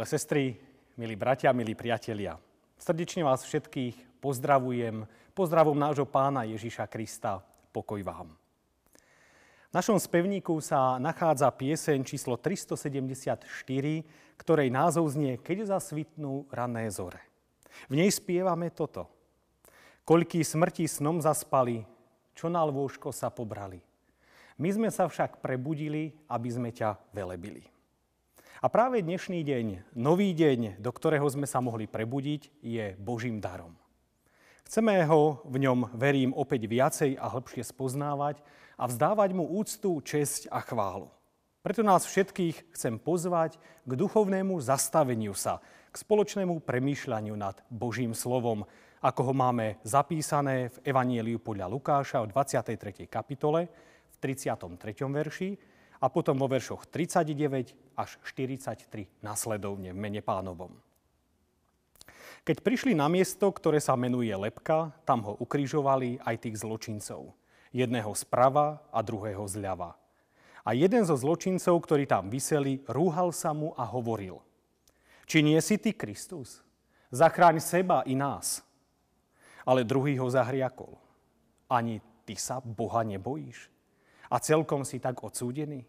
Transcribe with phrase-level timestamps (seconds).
[0.00, 0.56] Milé sestry,
[0.96, 2.40] milí bratia, milí priatelia,
[2.80, 5.04] srdečne vás všetkých pozdravujem,
[5.36, 8.32] pozdravom nášho pána Ježiša Krista, pokoj vám.
[9.68, 13.44] V našom spevníku sa nachádza pieseň číslo 374,
[14.40, 17.20] ktorej názov znie Keď zasvitnú rané zore.
[17.92, 19.04] V nej spievame toto.
[20.08, 21.84] Koľký smrti snom zaspali,
[22.32, 23.84] čo na lôžko sa pobrali.
[24.56, 27.68] My sme sa však prebudili, aby sme ťa velebili.
[28.60, 33.72] A práve dnešný deň, nový deň, do ktorého sme sa mohli prebudiť, je Božím darom.
[34.68, 38.44] Chceme ho v ňom, verím, opäť viacej a hĺbšie spoznávať
[38.76, 41.08] a vzdávať mu úctu, česť a chválu.
[41.64, 43.56] Preto nás všetkých chcem pozvať
[43.88, 48.68] k duchovnému zastaveniu sa, k spoločnému premýšľaniu nad Božím slovom,
[49.00, 53.08] ako ho máme zapísané v Evanieliu podľa Lukáša v 23.
[53.08, 53.72] kapitole,
[54.12, 54.68] v 33.
[55.08, 55.69] verši
[56.00, 60.72] a potom vo veršoch 39 až 43 nasledovne v mene pánovom.
[62.40, 67.36] Keď prišli na miesto, ktoré sa menuje Lepka, tam ho ukrižovali aj tých zločincov.
[67.68, 70.00] Jedného zprava a druhého zľava.
[70.64, 74.40] A jeden zo zločincov, ktorí tam vyseli, rúhal sa mu a hovoril.
[75.28, 76.64] Či nie si ty Kristus?
[77.12, 78.64] Zachráň seba i nás.
[79.68, 80.96] Ale druhý ho zahriakol.
[81.68, 83.70] Ani ty sa Boha nebojíš?
[84.30, 85.82] A celkom si tak odsúdený?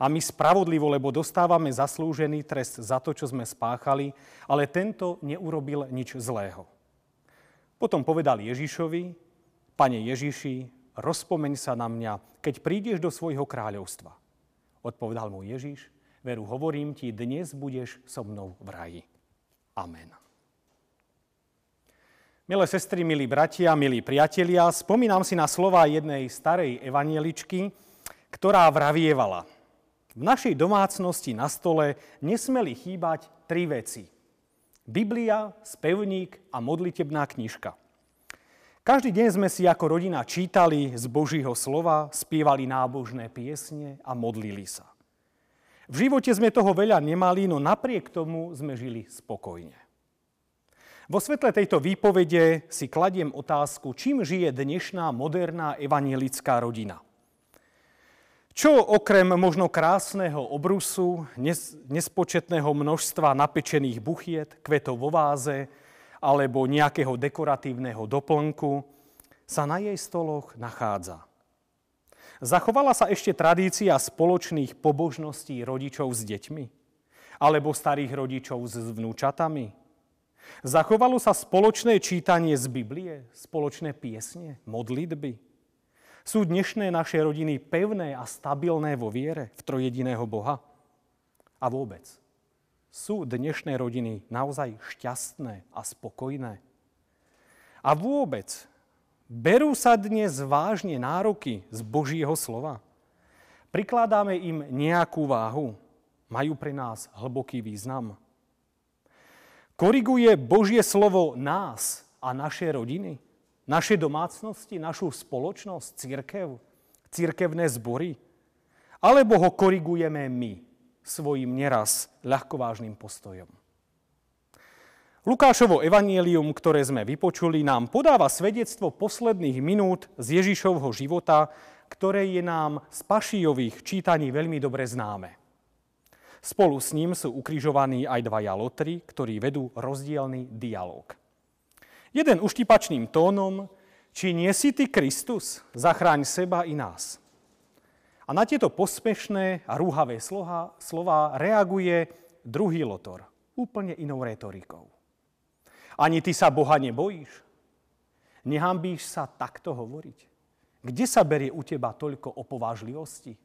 [0.00, 4.16] A my spravodlivo, lebo dostávame zaslúžený trest za to, čo sme spáchali,
[4.48, 6.64] ale tento neurobil nič zlého.
[7.76, 9.12] Potom povedal Ježišovi,
[9.76, 14.12] Pane Ježiši, rozpomeň sa na mňa, keď prídeš do svojho kráľovstva.
[14.84, 15.88] Odpovedal mu Ježiš,
[16.20, 19.02] veru hovorím ti, dnes budeš so mnou v raji.
[19.76, 20.12] Amen.
[22.50, 27.70] Milé sestry, milí bratia, milí priatelia, spomínam si na slova jednej starej evanieličky,
[28.26, 29.46] ktorá vravievala.
[30.18, 34.10] V našej domácnosti na stole nesmeli chýbať tri veci.
[34.82, 37.78] Biblia, spevník a modlitebná knižka.
[38.82, 44.66] Každý deň sme si ako rodina čítali z Božího slova, spievali nábožné piesne a modlili
[44.66, 44.90] sa.
[45.86, 49.79] V živote sme toho veľa nemali, no napriek tomu sme žili spokojne.
[51.10, 57.02] Vo svetle tejto výpovede si kladiem otázku, čím žije dnešná moderná evanielická rodina.
[58.54, 61.26] Čo okrem možno krásneho obrusu,
[61.90, 65.66] nespočetného množstva napečených buchiet, kvetov vo váze
[66.22, 68.86] alebo nejakého dekoratívneho doplnku
[69.50, 71.26] sa na jej stoloch nachádza.
[72.38, 76.64] Zachovala sa ešte tradícia spoločných pobožností rodičov s deťmi?
[77.42, 79.79] Alebo starých rodičov s vnúčatami?
[80.60, 85.40] Zachovalo sa spoločné čítanie z Biblie, spoločné piesne, modlitby.
[86.20, 90.60] Sú dnešné naše rodiny pevné a stabilné vo viere v trojediného Boha?
[91.56, 92.04] A vôbec,
[92.92, 96.60] sú dnešné rodiny naozaj šťastné a spokojné?
[97.80, 98.68] A vôbec,
[99.30, 102.84] berú sa dnes vážne nároky z Božího slova?
[103.72, 105.78] Prikladáme im nejakú váhu?
[106.26, 108.18] Majú pre nás hlboký význam?
[109.80, 113.16] Koriguje Božie slovo nás a naše rodiny,
[113.64, 116.60] naše domácnosti, našu spoločnosť, církev,
[117.08, 118.20] církevné zbory?
[119.00, 120.60] Alebo ho korigujeme my
[121.00, 123.48] svojim neraz ľahkovážnym postojom?
[125.24, 131.48] Lukášovo evanielium, ktoré sme vypočuli, nám podáva svedectvo posledných minút z Ježišovho života,
[131.88, 135.39] ktoré je nám z pašijových čítaní veľmi dobre známe.
[136.40, 141.12] Spolu s ním sú ukrižovaní aj dvaja lotry, ktorí vedú rozdielný dialog.
[142.16, 143.68] Jeden uštipačným tónom,
[144.10, 147.20] či nie si ty Kristus, zachráň seba i nás.
[148.24, 152.08] A na tieto posmešné a rúhavé slova, slova reaguje
[152.40, 154.88] druhý lotor, úplne inou retorikou.
[156.00, 157.28] Ani ty sa Boha nebojíš?
[158.48, 160.18] Nehambíš sa takto hovoriť?
[160.80, 163.36] Kde sa berie u teba toľko opovážlivosti?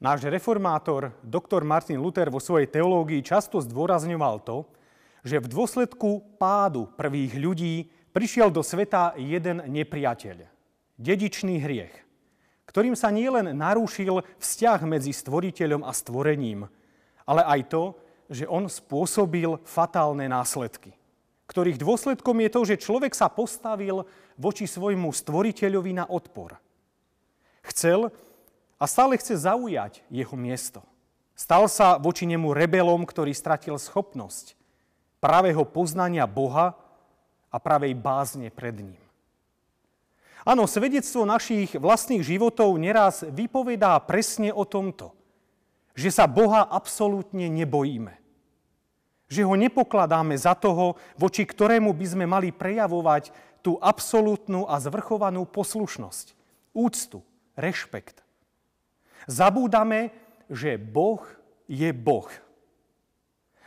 [0.00, 4.64] Náš reformátor, doktor Martin Luther vo svojej teológii často zdôrazňoval to,
[5.20, 10.48] že v dôsledku pádu prvých ľudí prišiel do sveta jeden nepriateľ,
[10.96, 11.92] dedičný hriech,
[12.64, 16.64] ktorým sa nielen narúšil vzťah medzi stvoriteľom a stvorením,
[17.28, 17.92] ale aj to,
[18.32, 20.96] že on spôsobil fatálne následky,
[21.44, 24.08] ktorých dôsledkom je to, že človek sa postavil
[24.40, 26.56] voči svojmu stvoriteľovi na odpor.
[27.68, 28.08] Chcel,
[28.80, 30.80] a stále chce zaujať jeho miesto.
[31.36, 34.56] Stal sa voči nemu rebelom, ktorý stratil schopnosť
[35.20, 36.72] pravého poznania Boha
[37.52, 39.02] a pravej bázne pred ním.
[40.48, 45.12] Áno, svedectvo našich vlastných životov neraz vypovedá presne o tomto,
[45.92, 48.16] že sa Boha absolútne nebojíme.
[49.28, 53.30] Že ho nepokladáme za toho, voči ktorému by sme mali prejavovať
[53.60, 56.32] tú absolútnu a zvrchovanú poslušnosť,
[56.72, 57.20] úctu,
[57.52, 58.24] rešpekt.
[59.28, 60.14] Zabúdame,
[60.48, 61.20] že Boh
[61.68, 62.28] je Boh.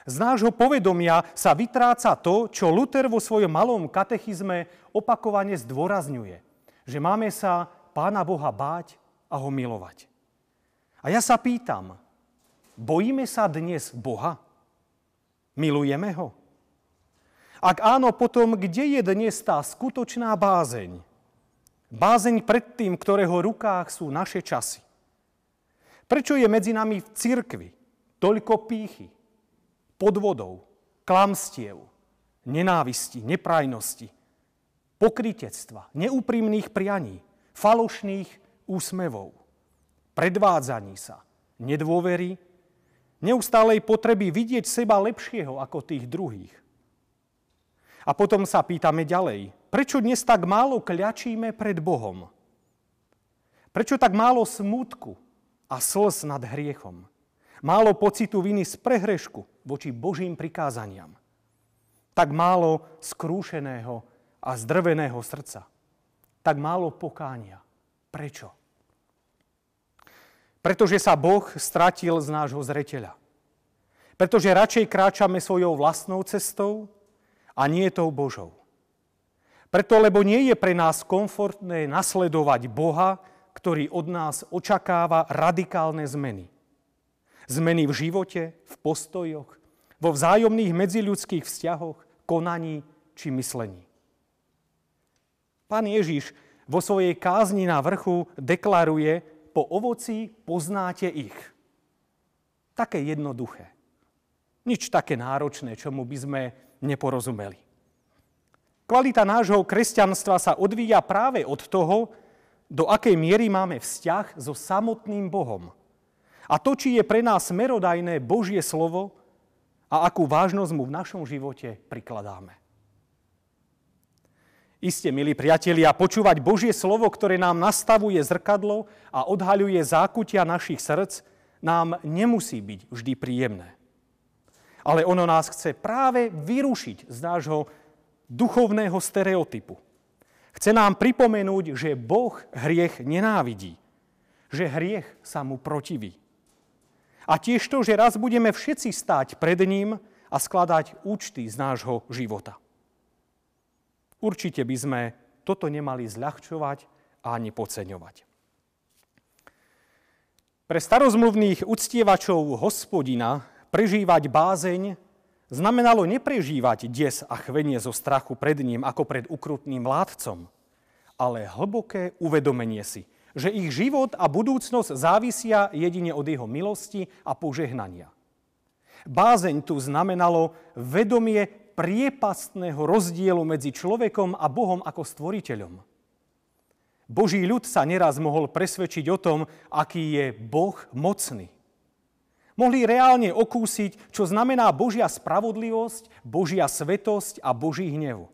[0.04, 6.44] Z nášho povedomia sa vytráca to, čo Luther vo svojom malom katechizme opakovane zdôrazňuje.
[6.84, 9.00] Že máme sa Pána Boha báť
[9.32, 10.12] a ho milovať.
[11.00, 11.96] A ja sa pýtam,
[12.76, 14.42] bojíme sa dnes Boha?
[15.56, 16.36] Milujeme ho?
[17.64, 21.00] Ak áno, potom kde je dnes tá skutočná bázeň?
[21.88, 24.84] Bázeň pred tým, ktorého rukách sú naše časy.
[26.13, 27.74] Prečo je medzi nami v cirkvi
[28.21, 29.10] toľko pýchy,
[29.98, 30.62] podvodov,
[31.10, 31.81] klamstiev,
[32.45, 34.13] nenávisti, neprajnosti,
[35.01, 37.18] pokritectva, neúprimných prianí,
[37.57, 38.30] falošných
[38.69, 39.33] úsmevov,
[40.13, 41.25] predvádzaní sa,
[41.57, 42.38] nedôvery,
[43.25, 46.54] neustálej potreby vidieť seba lepšieho ako tých druhých.
[48.06, 52.30] A potom sa pýtame ďalej, prečo dnes tak málo kľačíme pred Bohom?
[53.74, 55.23] Prečo tak málo smútku
[55.74, 57.10] a slz nad hriechom?
[57.66, 61.18] Málo pocitu viny z prehrešku voči Božím prikázaniam.
[62.14, 64.06] Tak málo skrúšeného
[64.38, 65.66] a zdrveného srdca.
[66.46, 67.58] Tak málo pokánia.
[68.14, 68.54] Prečo?
[70.62, 73.18] Pretože sa Boh stratil z nášho zreteľa.
[74.14, 76.86] Pretože radšej kráčame svojou vlastnou cestou
[77.58, 78.54] a nie tou Božou.
[79.74, 83.18] Preto, lebo nie je pre nás komfortné nasledovať Boha,
[83.54, 86.50] ktorý od nás očakáva radikálne zmeny.
[87.46, 89.50] Zmeny v živote, v postojoch,
[90.02, 92.82] vo vzájomných medziľudských vzťahoch, konaní
[93.14, 93.84] či myslení.
[95.68, 96.36] Pán Ježiš
[96.68, 99.22] vo svojej kázni na vrchu deklaruje,
[99.54, 101.36] po ovoci poznáte ich.
[102.74, 103.70] Také jednoduché.
[104.66, 106.42] Nič také náročné, čomu by sme
[106.82, 107.60] neporozumeli.
[108.90, 112.12] Kvalita nášho kresťanstva sa odvíja práve od toho,
[112.74, 115.70] do akej miery máme vzťah so samotným Bohom–
[116.48, 119.16] a to, či je pre nás smerodajné Božie slovo
[119.88, 122.60] a akú vážnosť mu v našom živote prikladáme.
[124.84, 131.24] Iste, milí priatelia, počúvať Božie slovo, ktoré nám nastavuje zrkadlo a odhaľuje zákutia našich srdc,
[131.64, 133.80] nám nemusí byť vždy príjemné.
[134.84, 137.72] Ale ono nás chce práve vyrušiť z nášho
[138.28, 139.80] duchovného stereotypu.
[140.54, 143.76] Chce nám pripomenúť, že Boh hriech nenávidí,
[144.54, 146.14] že hriech sa mu protiví.
[147.26, 149.98] A tiež to, že raz budeme všetci stáť pred ním
[150.30, 152.60] a skladať účty z nášho života.
[154.24, 155.02] Určite by sme
[155.44, 156.88] toto nemali zľahčovať
[157.28, 158.16] ani podceňovať.
[160.64, 164.96] Pre starozmluvných uctievačov hospodina prežívať bázeň
[165.54, 170.50] znamenalo neprežívať des a chvenie zo strachu pred ním ako pred ukrutným vládcom,
[171.16, 173.06] ale hlboké uvedomenie si,
[173.38, 178.10] že ich život a budúcnosť závisia jedine od jeho milosti a požehnania.
[179.06, 185.74] Bázeň tu znamenalo vedomie priepastného rozdielu medzi človekom a Bohom ako stvoriteľom.
[187.10, 189.39] Boží ľud sa neraz mohol presvedčiť o tom,
[189.70, 191.51] aký je Boh mocný.
[192.53, 198.29] Mohli reálne okúsiť, čo znamená Božia spravodlivosť, Božia svetosť a Boží hnev.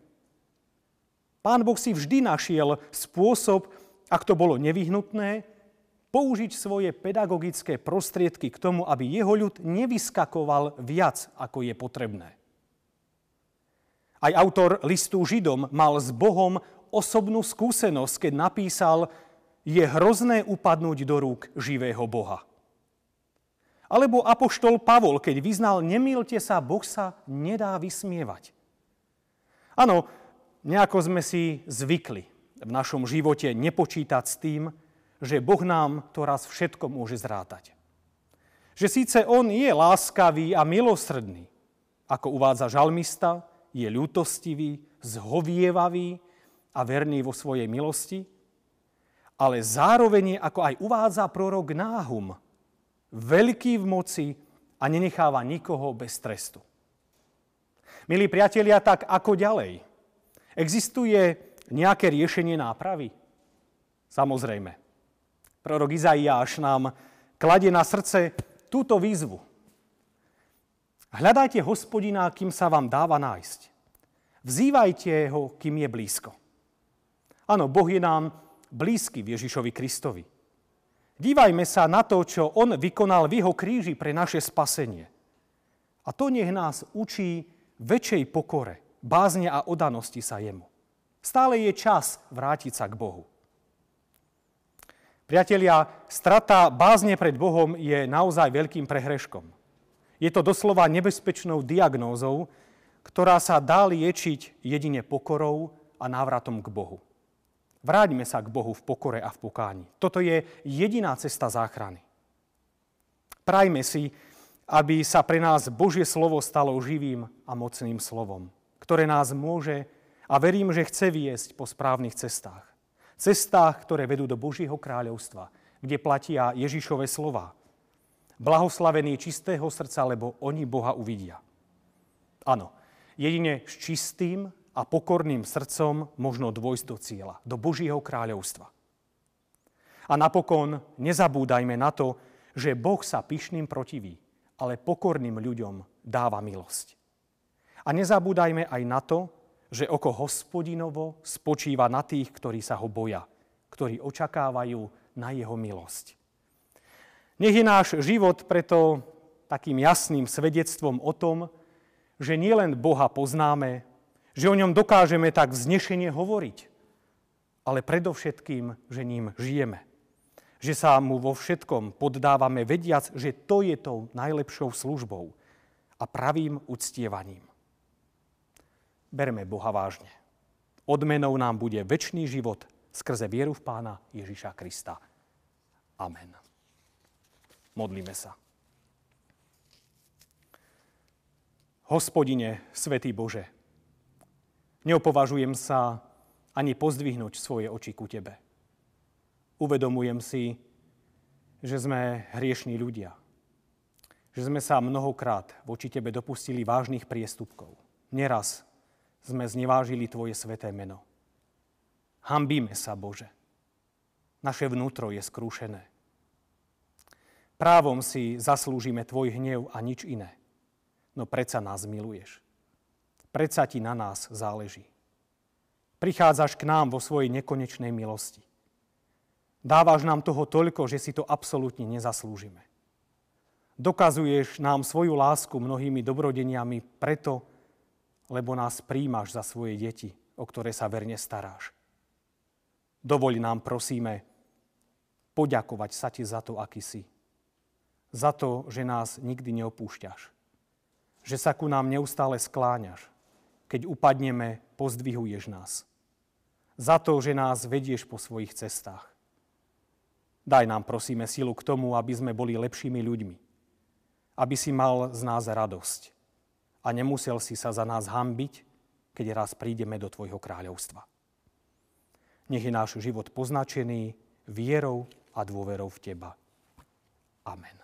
[1.39, 3.71] Pán Boh si vždy našiel spôsob,
[4.11, 5.47] ak to bolo nevyhnutné,
[6.11, 12.29] použiť svoje pedagogické prostriedky k tomu, aby jeho ľud nevyskakoval viac, ako je potrebné.
[14.19, 16.59] Aj autor listu Židom mal s Bohom
[16.91, 18.99] osobnú skúsenosť, keď napísal,
[19.63, 22.48] je hrozné upadnúť do rúk živého Boha.
[23.89, 28.53] Alebo apoštol Pavol, keď vyznal, nemýlte sa, Boh sa nedá vysmievať.
[29.73, 30.05] Áno,
[30.61, 32.23] nejako sme si zvykli
[32.61, 34.69] v našom živote nepočítať s tým,
[35.19, 37.73] že Boh nám to raz všetko môže zrátať.
[38.77, 41.49] Že síce On je láskavý a milosrdný,
[42.07, 43.43] ako uvádza žalmista,
[43.75, 46.19] je ľútostivý, zhovievavý
[46.75, 48.23] a verný vo svojej milosti,
[49.39, 52.35] ale zároveň ako aj uvádza prorok Náhum,
[53.13, 54.27] veľký v moci
[54.79, 56.61] a nenecháva nikoho bez trestu.
[58.09, 59.85] Milí priatelia, tak ako ďalej?
[60.57, 61.37] Existuje
[61.69, 63.13] nejaké riešenie nápravy?
[64.09, 64.73] Samozrejme.
[65.61, 66.89] Prorok Izaiáš nám
[67.37, 68.33] kladie na srdce
[68.73, 69.37] túto výzvu.
[71.13, 73.69] Hľadajte hospodina, kým sa vám dáva nájsť.
[74.45, 76.31] Vzývajte ho, kým je blízko.
[77.49, 78.33] Áno, Boh je nám
[78.69, 80.23] blízky v Ježišovi Kristovi.
[81.19, 85.11] Dívajme sa na to, čo On vykonal v Jeho kríži pre naše spasenie.
[86.07, 87.43] A to nech nás učí
[87.75, 90.63] väčšej pokore, bázne a odanosti sa jemu.
[91.19, 93.27] Stále je čas vrátiť sa k Bohu.
[95.27, 99.45] Priatelia, strata bázne pred Bohom je naozaj veľkým prehreškom.
[100.17, 102.47] Je to doslova nebezpečnou diagnózou,
[103.03, 107.03] ktorá sa dá liečiť jedine pokorou a návratom k Bohu.
[107.79, 109.85] Vráťme sa k Bohu v pokore a v pokáni.
[110.03, 112.03] Toto je jediná cesta záchrany.
[113.47, 114.11] Prajme si,
[114.69, 118.51] aby sa pre nás Božie slovo stalo živým a mocným slovom,
[118.83, 119.89] ktoré nás môže
[120.29, 122.67] a verím, že chce viesť po správnych cestách.
[123.17, 125.49] Cestách, ktoré vedú do Božieho kráľovstva,
[125.81, 127.55] kde platia Ježišove slova.
[128.39, 131.41] Blahoslavení čistého srdca, lebo oni Boha uvidia.
[132.47, 132.71] Áno,
[133.19, 138.67] jedine s čistým a pokorným srdcom možno dôjsť do cieľa, do Božieho kráľovstva.
[140.09, 142.17] A napokon nezabúdajme na to,
[142.57, 144.17] že Boh sa pyšným protiví,
[144.57, 146.97] ale pokorným ľuďom dáva milosť.
[147.85, 149.29] A nezabúdajme aj na to,
[149.69, 153.21] že oko hospodinovo spočíva na tých, ktorí sa ho boja,
[153.69, 154.81] ktorí očakávajú
[155.15, 156.17] na jeho milosť.
[157.39, 159.05] Nech je náš život preto
[159.47, 161.47] takým jasným svedectvom o tom,
[162.19, 163.87] že nielen Boha poznáme,
[164.33, 166.57] že o ňom dokážeme tak vznešene hovoriť,
[167.65, 169.85] ale predovšetkým, že ním žijeme.
[170.59, 175.31] Že sa mu vo všetkom poddávame vediac, že to je tou najlepšou službou
[175.99, 177.49] a pravým uctievaním
[179.11, 180.09] berme Boha vážne.
[180.85, 184.97] Odmenou nám bude väčší život skrze vieru v Pána Ježiša Krista.
[186.01, 186.33] Amen.
[187.77, 188.33] Modlíme sa.
[191.89, 193.49] Hospodine, Svetý Bože,
[194.83, 196.03] neopovažujem sa
[196.55, 198.35] ani pozdvihnúť svoje oči ku Tebe.
[199.59, 200.55] Uvedomujem si,
[201.59, 203.11] že sme hriešní ľudia.
[204.31, 207.75] Že sme sa mnohokrát voči Tebe dopustili vážnych priestupkov.
[208.15, 208.63] Neraz
[209.23, 211.03] sme znevážili Tvoje sveté meno.
[212.23, 213.27] Hambíme sa, Bože.
[214.39, 215.83] Naše vnútro je skrúšené.
[217.59, 220.39] Právom si zaslúžime Tvoj hnev a nič iné.
[221.11, 222.39] No predsa nás miluješ.
[223.39, 224.83] Predsa Ti na nás záleží.
[226.03, 228.43] Prichádzaš k nám vo svojej nekonečnej milosti.
[229.63, 232.59] Dávaš nám toho toľko, že si to absolútne nezaslúžime.
[233.79, 237.47] Dokazuješ nám svoju lásku mnohými dobrodeniami preto,
[238.27, 241.71] lebo nás príjmaš za svoje deti, o ktoré sa verne staráš.
[243.07, 244.27] Dovoľ nám, prosíme,
[245.31, 247.07] poďakovať sa ti za to, aký si.
[248.11, 250.27] Za to, že nás nikdy neopúšťaš.
[251.23, 253.07] Že sa ku nám neustále skláňaš.
[253.69, 255.85] Keď upadneme, pozdvihuješ nás.
[256.79, 259.05] Za to, že nás vedieš po svojich cestách.
[260.49, 263.35] Daj nám, prosíme, silu k tomu, aby sme boli lepšími ľuďmi.
[264.41, 266.19] Aby si mal z nás radosť
[266.83, 268.65] a nemusel si sa za nás hambiť,
[269.13, 271.03] keď raz prídeme do Tvojho kráľovstva.
[272.49, 274.15] Nech je náš život poznačený
[274.49, 276.31] vierou a dôverou v Teba.
[277.45, 277.77] Amen.